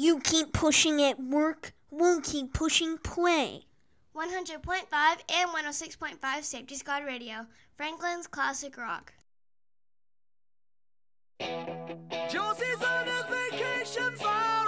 [0.00, 3.66] You keep pushing at work, we'll keep pushing play.
[4.14, 4.62] 100.5
[5.28, 9.12] and 106.5 Safety Squad Radio, Franklin's Classic Rock.
[11.40, 14.67] Josie's on a vacation far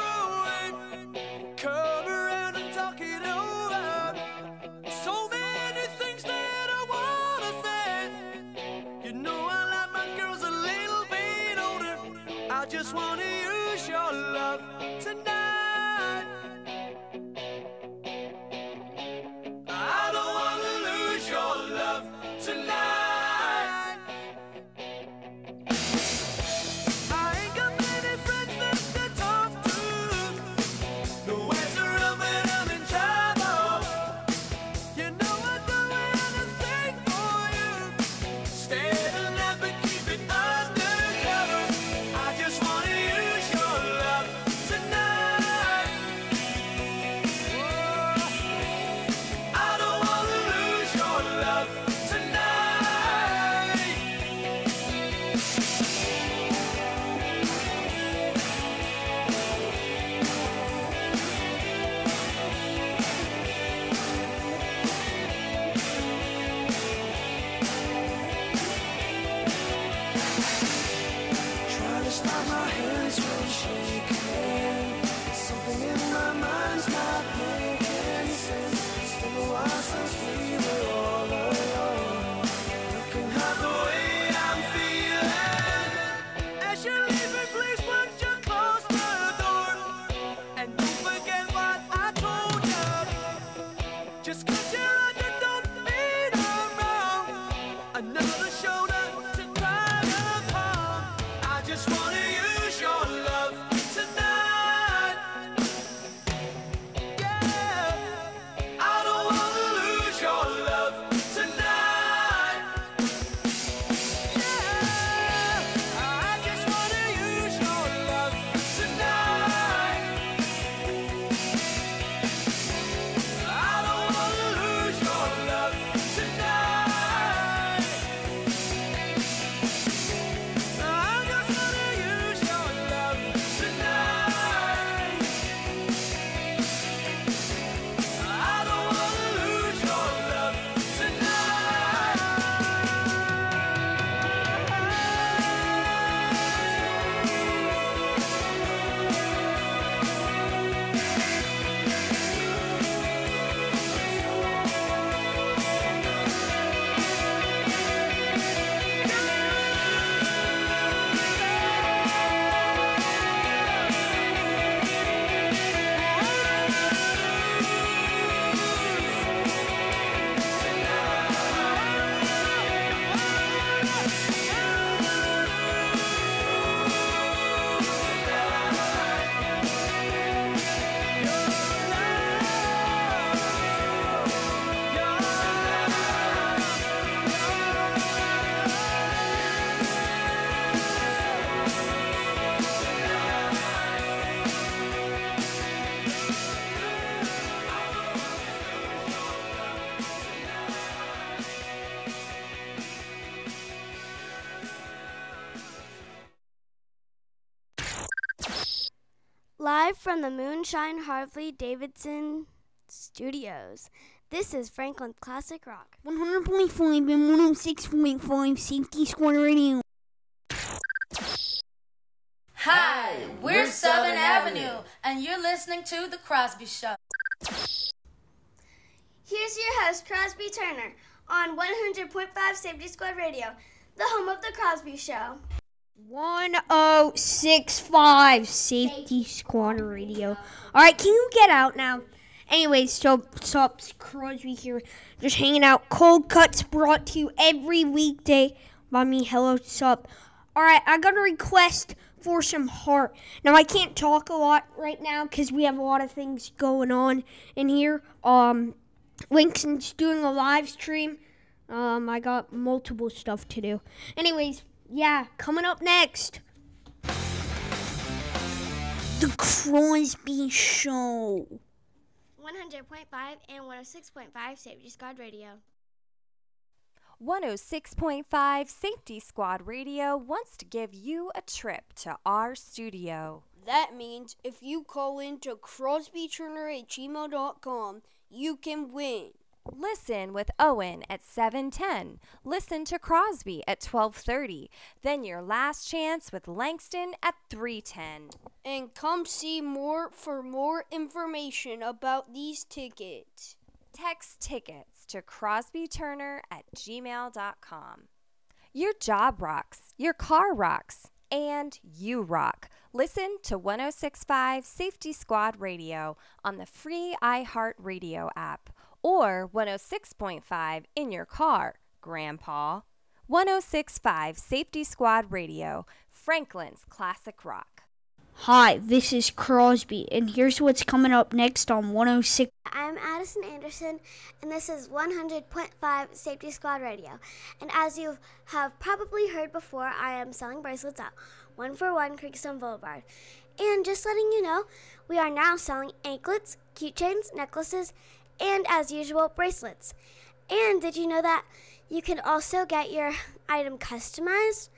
[94.30, 94.59] Just
[210.00, 212.46] from the Moonshine Harley Davidson
[212.88, 213.90] Studios,
[214.30, 215.98] this is Franklin Classic Rock.
[216.06, 219.82] 100.5 and 106.5 Safety Squad Radio.
[222.54, 226.94] Hi, we're Southern Avenue, and you're listening to The Crosby Show.
[229.22, 230.94] Here's your host, Crosby Turner,
[231.28, 233.48] on 100.5 Safety Squad Radio,
[233.96, 235.36] the home of The Crosby Show.
[235.96, 240.36] 1065 Safety Squad Radio.
[240.74, 242.02] Alright, can you get out now?
[242.48, 244.82] Anyways, so Sups Crosby here,
[245.20, 245.88] just hanging out.
[245.88, 248.56] Cold Cuts brought to you every weekday
[248.90, 249.24] by me.
[249.24, 250.08] Hello, Sup.
[250.56, 253.14] Alright, I got a request for some heart.
[253.44, 256.50] Now, I can't talk a lot right now because we have a lot of things
[256.58, 257.22] going on
[257.54, 258.02] in here.
[258.24, 258.74] Um,
[259.28, 261.18] Winston's doing a live stream.
[261.68, 263.80] Um, I got multiple stuff to do.
[264.16, 266.40] Anyways, yeah, coming up next.
[269.20, 271.60] The Crosby Show.
[272.42, 275.48] 100.5 and 106.5 Safety Squad Radio.
[277.22, 283.42] 106.5 Safety Squad Radio wants to give you a trip to our studio.
[283.66, 289.32] That means if you call into crosbyturner at gmail.com, you can win.
[289.66, 292.18] Listen with Owen at 7:10.
[292.44, 294.70] Listen to Crosby at 12:30.
[295.02, 298.30] Then your last chance with Langston at 3:10.
[298.64, 303.56] And come see more for more information about these tickets.
[303.92, 308.08] Text tickets to crosbyturner at gmail.com.
[308.72, 312.70] Your job rocks, your car rocks, and you rock.
[312.92, 318.70] Listen to 1065 Safety Squad Radio on the free iHeartRadio app
[319.02, 322.80] or 106.5 in your car, Grandpa.
[323.26, 327.82] 1065 Safety Squad Radio, Franklin's Classic Rock.
[328.44, 332.50] Hi, this is Crosby, and here's what's coming up next on 106.
[332.72, 334.00] I'm Addison Anderson,
[334.40, 337.20] and this is 100.5 Safety Squad Radio.
[337.60, 338.16] And as you
[338.46, 341.12] have probably heard before, I am selling bracelets at
[341.54, 343.02] one for one Creekstone Boulevard.
[343.58, 344.64] And just letting you know,
[345.06, 347.92] we are now selling anklets, keychains, necklaces,
[348.40, 349.94] and as usual, bracelets.
[350.48, 351.44] And did you know that
[351.88, 353.12] you can also get your
[353.48, 354.68] item customized?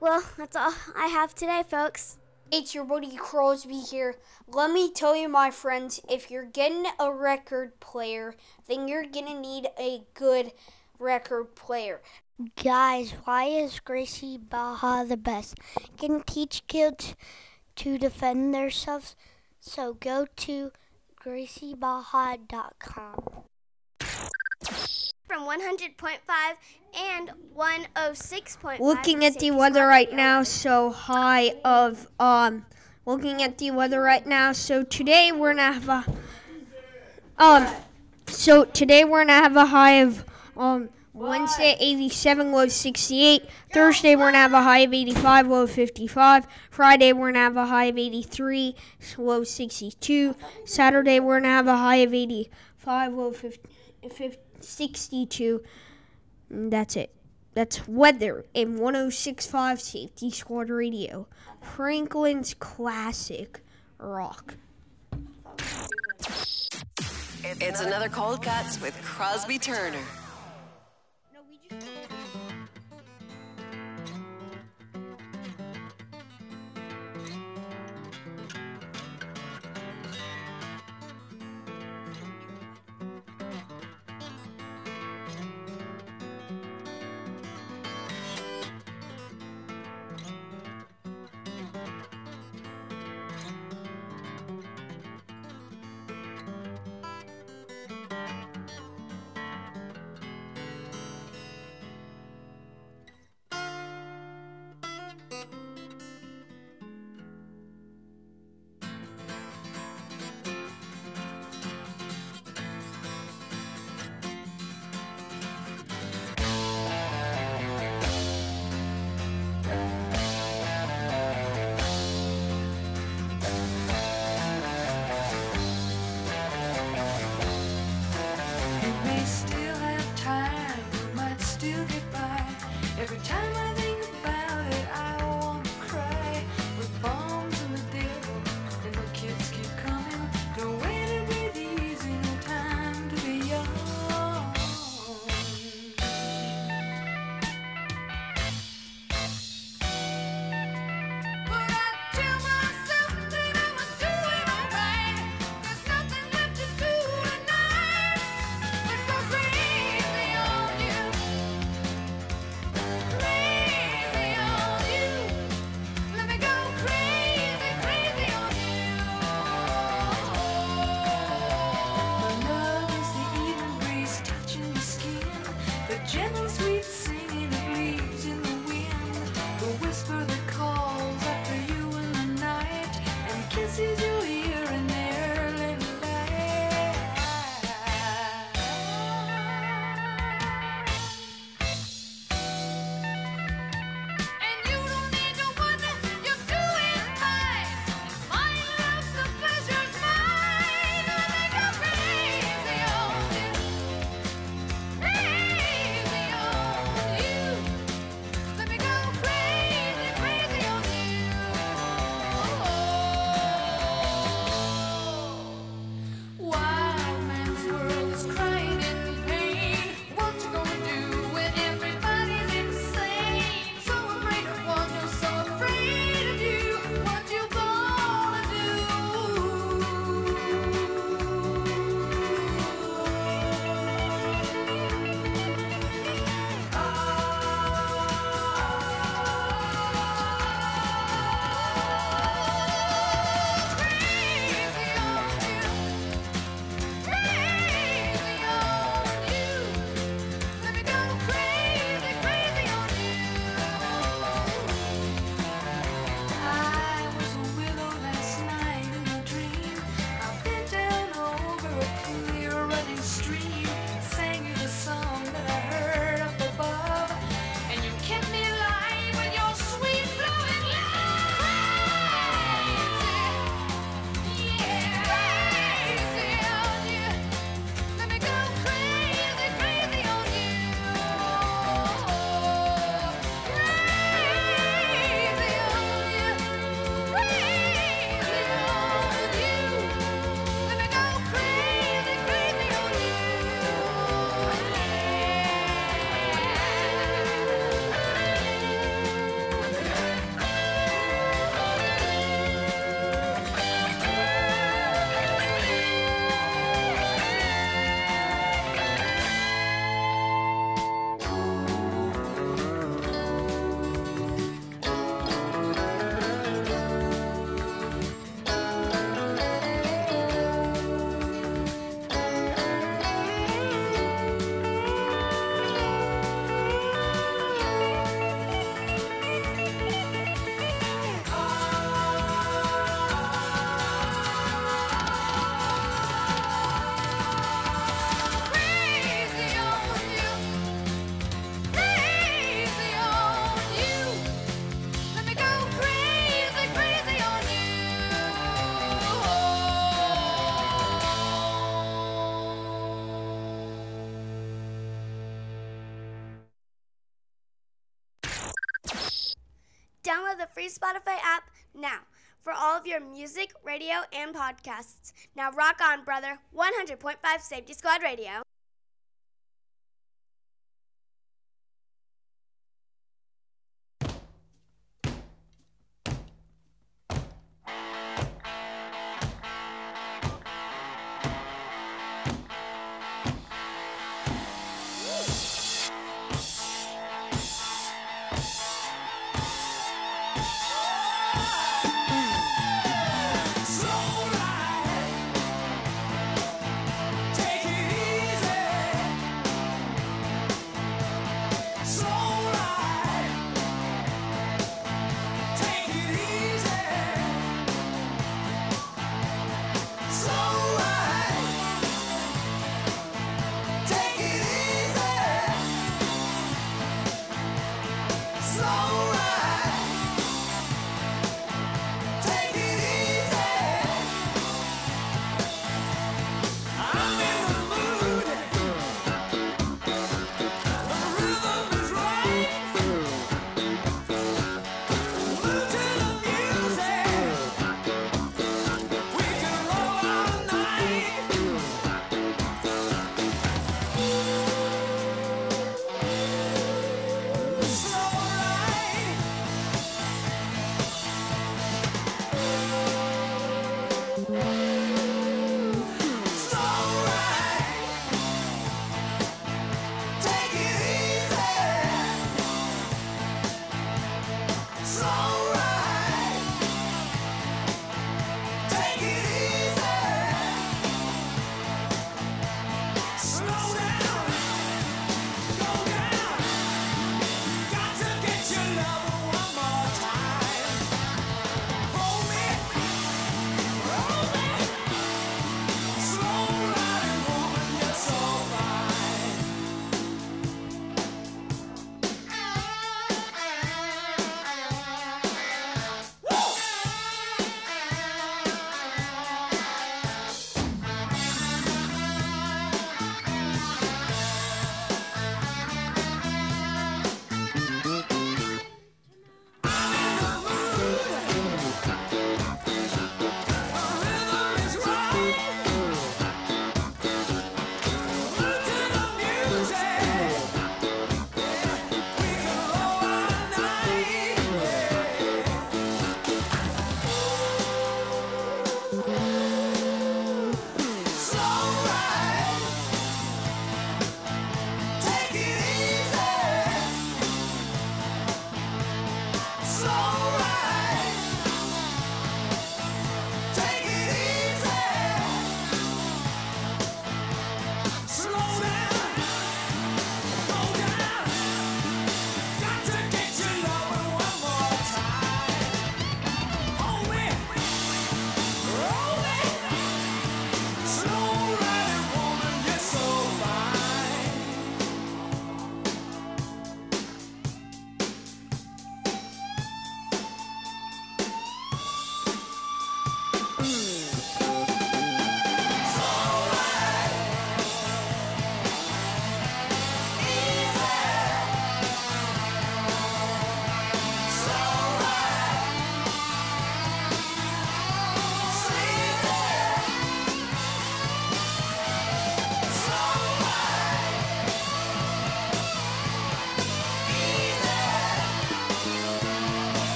[0.00, 2.18] Well, that's all I have today, folks.
[2.52, 4.16] It's your buddy Crosby here.
[4.46, 8.34] Let me tell you, my friends, if you're getting a record player,
[8.68, 10.52] then you're gonna need a good
[10.98, 12.00] record player.
[12.62, 15.58] Guys, why is Gracie Barra the best?
[15.96, 17.14] Can teach kids
[17.76, 19.16] to defend themselves.
[19.60, 20.72] So go to
[21.24, 23.44] graciebarra.com.
[25.26, 26.18] From 100.5
[26.94, 28.78] and 106.5.
[28.78, 32.66] Looking at the weather right now, so high of um.
[33.06, 36.04] Looking at the weather right now, so today we're gonna have a
[37.38, 37.66] um.
[38.26, 40.24] So today we're gonna have a high of
[40.56, 40.90] um.
[41.14, 43.48] Wednesday 87, low 68.
[43.72, 46.48] Thursday we're gonna have a high of 85, low 55.
[46.70, 48.74] Friday we're gonna have a high of 83,
[49.16, 50.34] low 62.
[50.64, 53.68] Saturday we're gonna have a high of 85, low 50,
[54.10, 55.62] 50, 62.
[56.50, 57.14] And that's it.
[57.54, 61.28] That's weather in 1065 Safety Squad Radio.
[61.60, 63.60] Franklin's classic
[63.98, 64.56] rock.
[67.44, 70.02] It's another Cold Cuts with Crosby Turner.
[360.64, 362.00] Free Spotify app now
[362.40, 365.12] for all of your music, radio, and podcasts.
[365.36, 366.38] Now rock on, brother.
[366.54, 368.42] 100.5 Safety Squad Radio.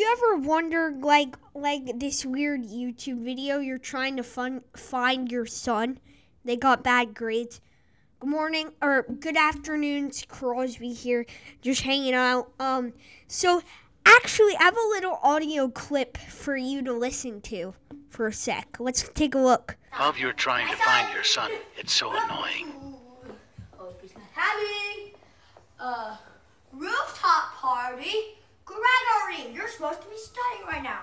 [0.00, 5.44] You ever wondered like like this weird YouTube video you're trying to fun, find your
[5.44, 5.98] son?
[6.42, 7.60] They got bad grades.
[8.18, 11.26] Good morning or good afternoon, it's Crosby here,
[11.60, 12.50] just hanging out.
[12.58, 12.94] Um
[13.28, 13.60] so
[14.06, 17.74] actually I have a little audio clip for you to listen to
[18.08, 18.78] for a sec.
[18.80, 19.76] Let's take a look.
[19.94, 22.72] While you're trying to find your son, it's so annoying.
[23.78, 25.12] Oh, he's not Having
[25.78, 26.18] a
[26.72, 28.39] rooftop party.
[28.70, 31.02] Gregory, you're supposed to be studying right now.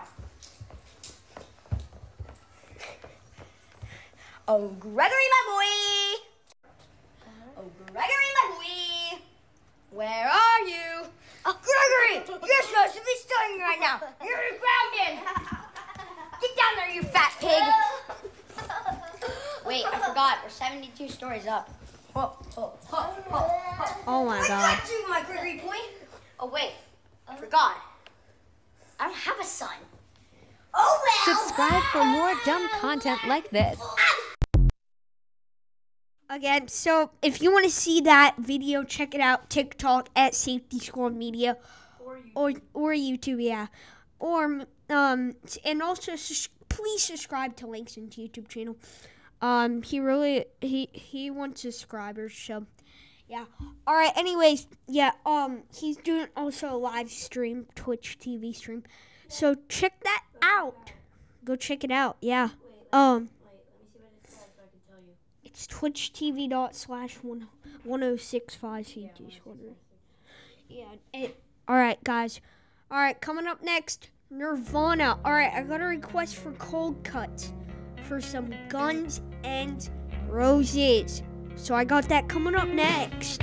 [4.48, 5.68] Oh, Gregory, my boy.
[7.58, 9.20] Oh, Gregory, my boy.
[9.92, 11.06] Where are you?
[11.46, 14.00] Oh, Gregory, you're supposed to be studying right now.
[14.24, 15.20] You're grounded.
[16.40, 17.64] Get down there, you fat pig.
[19.66, 20.42] Wait, I forgot.
[20.44, 21.70] We're 72 stories up.
[22.16, 22.38] Oh
[24.26, 24.78] my I god.
[24.80, 25.78] got you, my Gregory boy.
[26.40, 26.72] Oh wait,
[27.30, 27.78] I forgot.
[29.00, 29.70] I don't have a son.
[30.74, 31.38] Oh well.
[31.38, 33.80] Subscribe for more dumb content like this.
[36.30, 40.80] Again, so if you want to see that video, check it out TikTok at Safety
[40.80, 41.58] Squad Media
[42.36, 43.68] or or YouTube, yeah.
[44.20, 48.78] Or um and also sus- please subscribe to Langston's YouTube channel.
[49.42, 52.66] Um he really he he wants subscribers, so
[53.30, 53.46] yeah.
[53.86, 58.84] All right, anyways, yeah, um he's doing also a live stream, Twitch TV stream.
[59.28, 60.92] So check that out.
[61.44, 62.18] Go check it out.
[62.22, 62.50] Yeah.
[62.94, 63.30] Um
[65.44, 67.48] it's twitch TV dot slash one
[67.84, 69.76] one oh six five CT Squadron.
[70.70, 70.86] Yeah.
[71.14, 72.40] It, all right, guys.
[72.90, 75.20] All right, coming up next, Nirvana.
[75.26, 77.52] All right, I got a request for cold cuts
[78.04, 79.90] for some Guns and
[80.30, 81.24] Roses.
[81.58, 83.42] So I got that coming up next.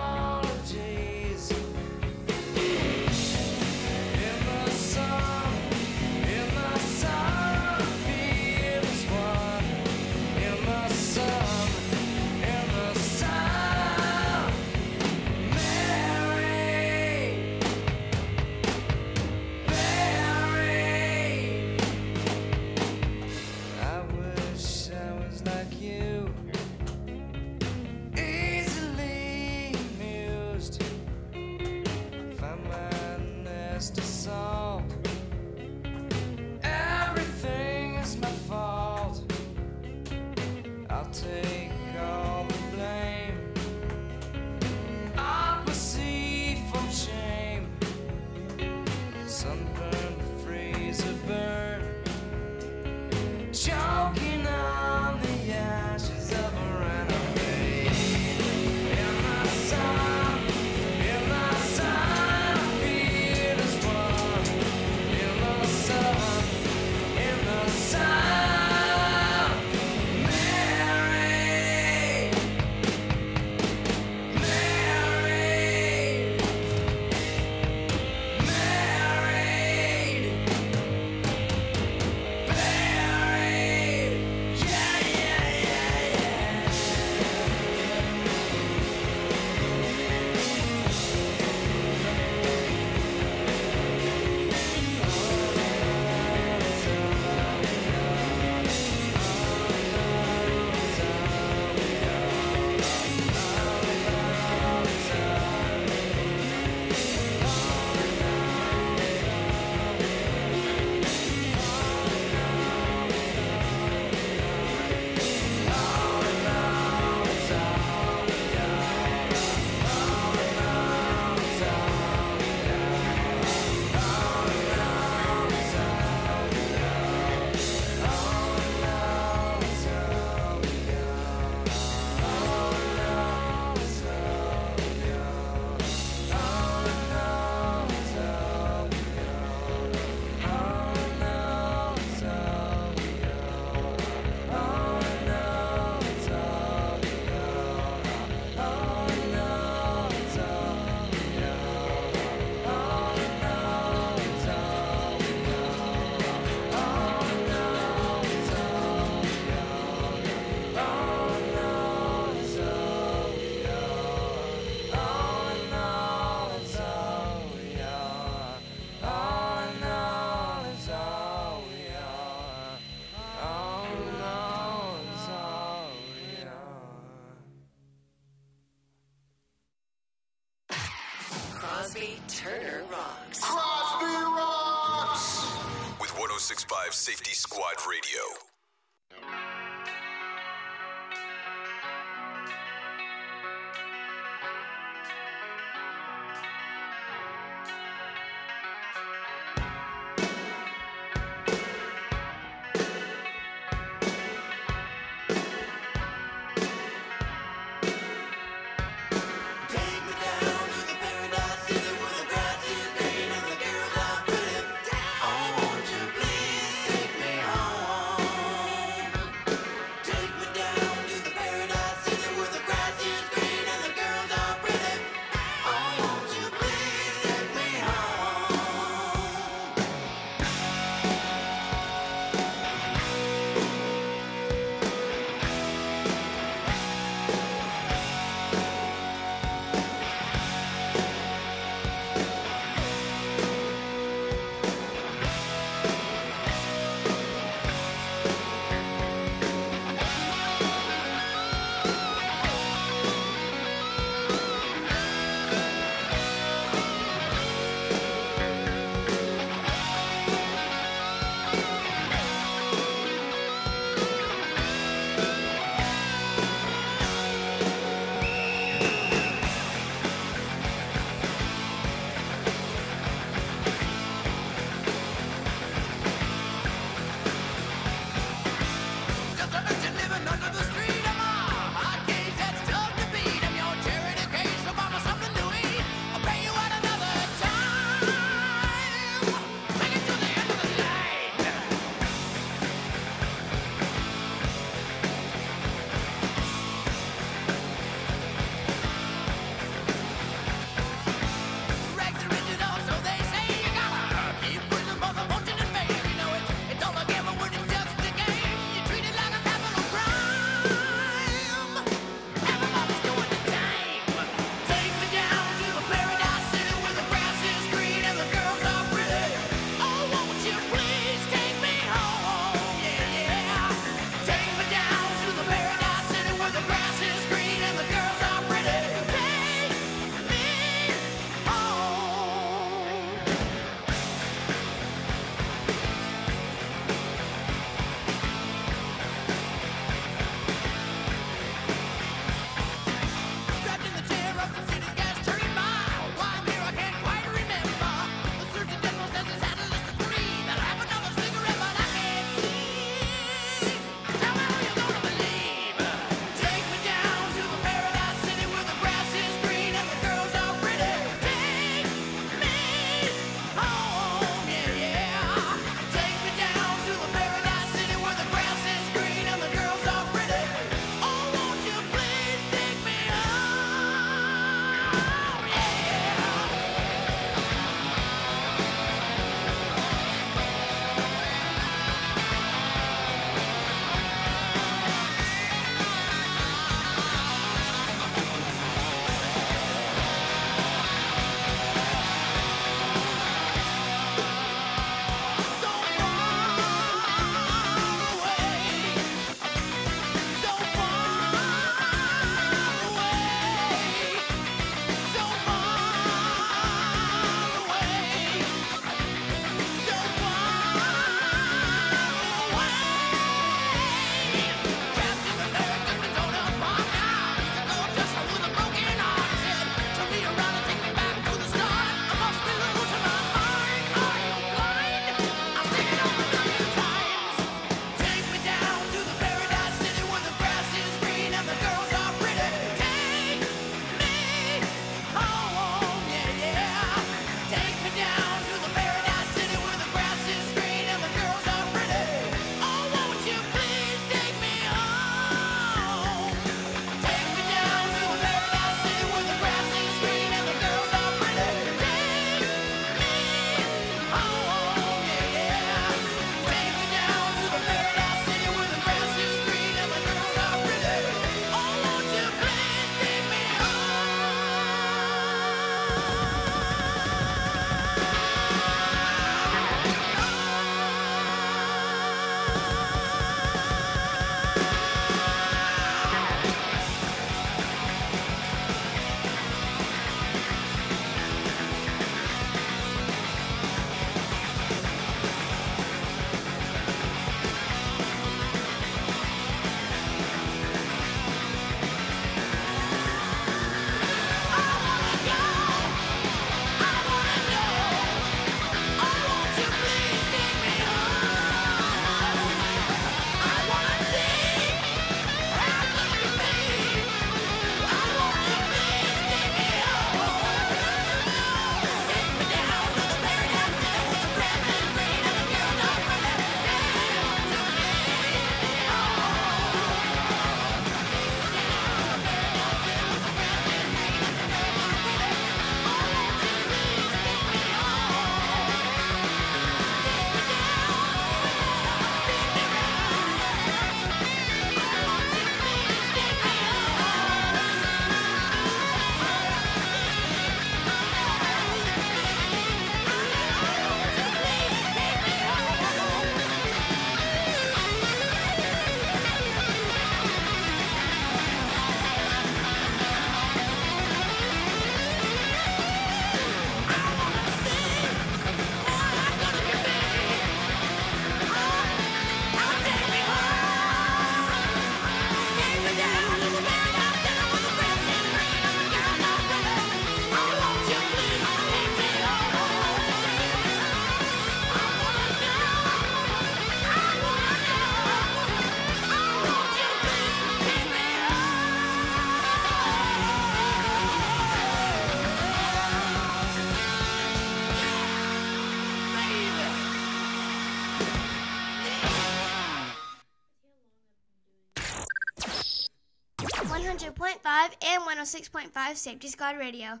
[598.42, 600.00] Six point five Safety Squad Radio.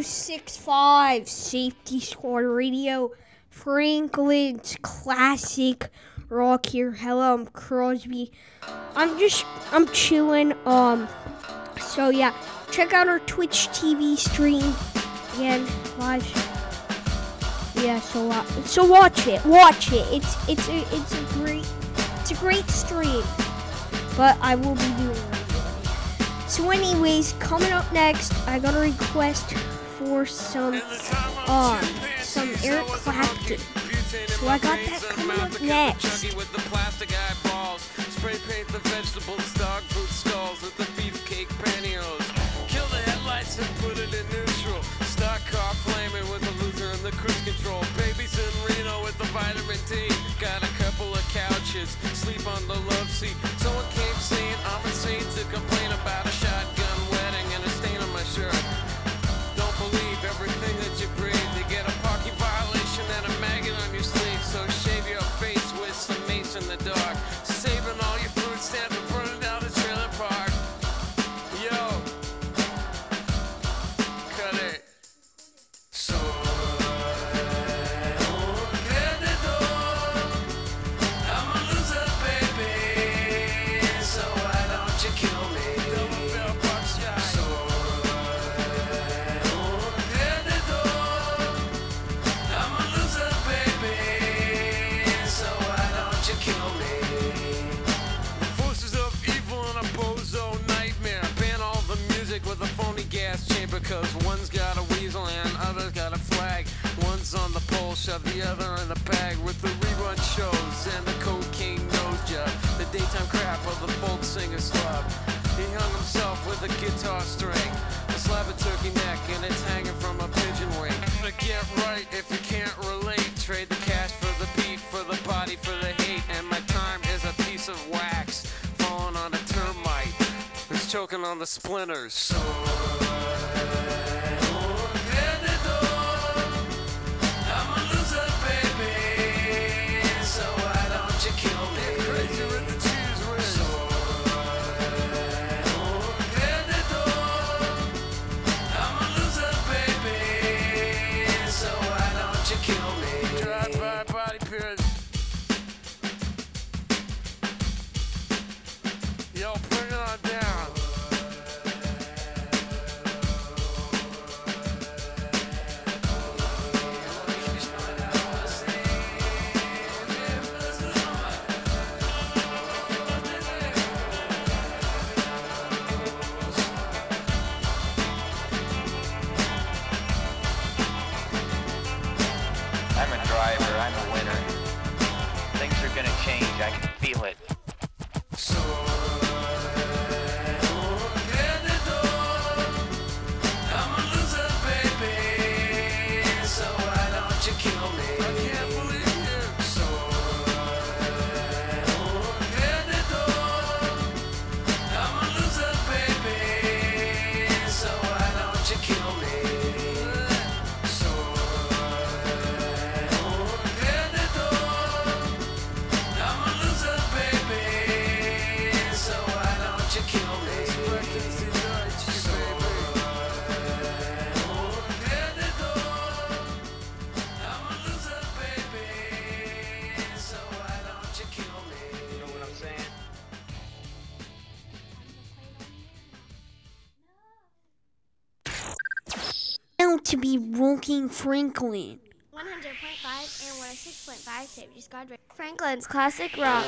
[0.00, 3.10] One zero six five Safety Squad Radio,
[3.50, 5.90] Franklin's classic
[6.30, 6.92] rock here.
[6.92, 8.32] Hello, I'm Crosby.
[8.96, 10.54] I'm just I'm chilling.
[10.66, 11.06] Um,
[11.78, 12.32] so yeah,
[12.70, 14.72] check out our Twitch TV stream
[15.34, 15.66] again
[15.98, 16.24] live.
[17.74, 20.06] Yeah, so uh, so watch it, watch it.
[20.10, 21.68] It's it's a it's a great
[22.20, 23.22] it's a great stream.
[24.16, 25.40] but I will be doing.
[26.48, 29.54] So, anyways, coming up next, I got a request
[30.00, 30.80] for some
[31.46, 31.84] um
[32.22, 33.58] some Eric Clapton.
[34.40, 36.34] So I got that coming up next.
[36.34, 37.82] with the plastic eyeballs.
[38.16, 40.08] Spray paint the vegetables, dog food
[40.62, 42.28] with the beefcake pantyhose.
[42.68, 44.82] Kill the headlights and put it in neutral.
[45.04, 47.84] Stock car flaming with the loser and the cruise control.
[47.96, 50.08] Babies in Reno with the vitamin D.
[50.40, 53.36] Got a couple of couches, sleep on the love seat.
[108.10, 112.50] Shove the other in the bag with the rerun shows and the cocaine nose job.
[112.76, 115.04] The daytime crap of the folk singer slub.
[115.56, 117.70] He hung himself with a guitar string.
[118.08, 120.98] A slab of turkey neck and it's hanging from a pigeon wing.
[121.22, 123.30] But get right if you can't relate.
[123.38, 126.24] Trade the cash for the beat, for the body, for the hate.
[126.36, 128.46] And my time is a piece of wax
[128.78, 130.14] falling on a termite.
[130.70, 132.14] It's choking on the splinters.
[132.14, 132.36] So
[241.20, 242.00] Franklin.
[242.32, 246.64] 100.5 and 106.5 Safety Squad Franklin's Classic Rock.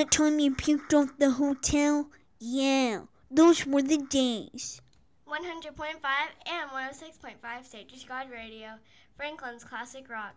[0.00, 2.08] That time you puked off the hotel?
[2.38, 4.80] Yeah, those were the days.
[5.28, 5.76] 100.5
[6.46, 8.78] and 106.5 Safety Squad Radio,
[9.18, 10.36] Franklin's Classic Rock.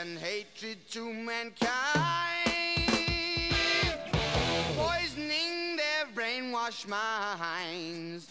[0.00, 1.58] And hatred to mankind,
[4.76, 8.30] poisoning their brainwashed minds.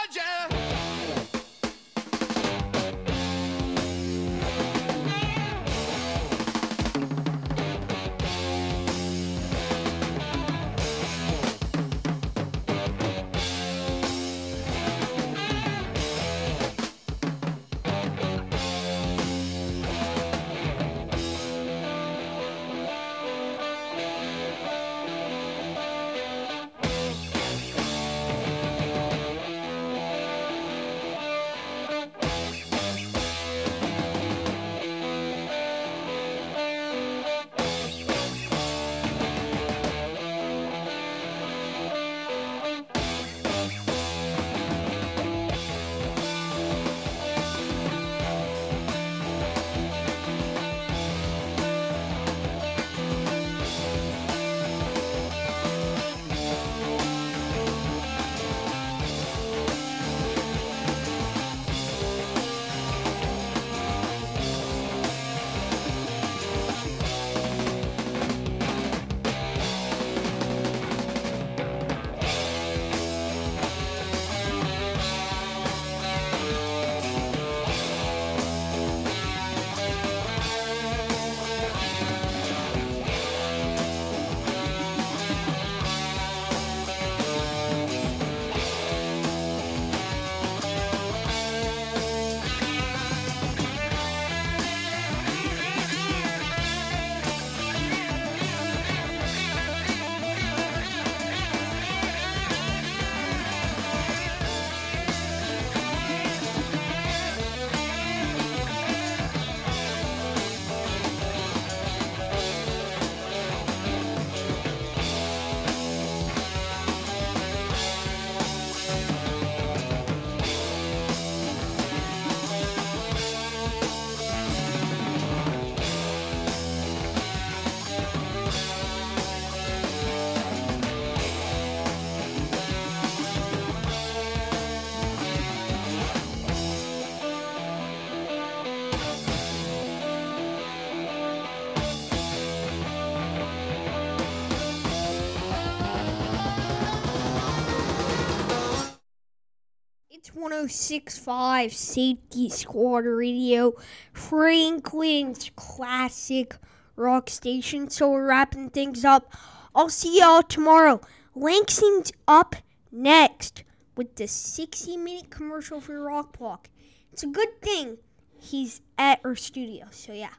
[150.91, 153.73] 1065 Safety Squad Radio,
[154.11, 156.57] Franklin's classic
[156.97, 157.89] rock station.
[157.89, 159.33] So we're wrapping things up.
[159.73, 160.99] I'll see y'all tomorrow.
[161.33, 162.57] Langston's up
[162.91, 163.63] next
[163.95, 166.69] with the 60 minute commercial for Rock Block.
[167.13, 167.97] It's a good thing
[168.37, 169.85] he's at our studio.
[169.91, 170.33] So yeah.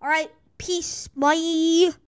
[0.00, 0.30] All right.
[0.56, 1.08] Peace.
[1.08, 1.90] Bye.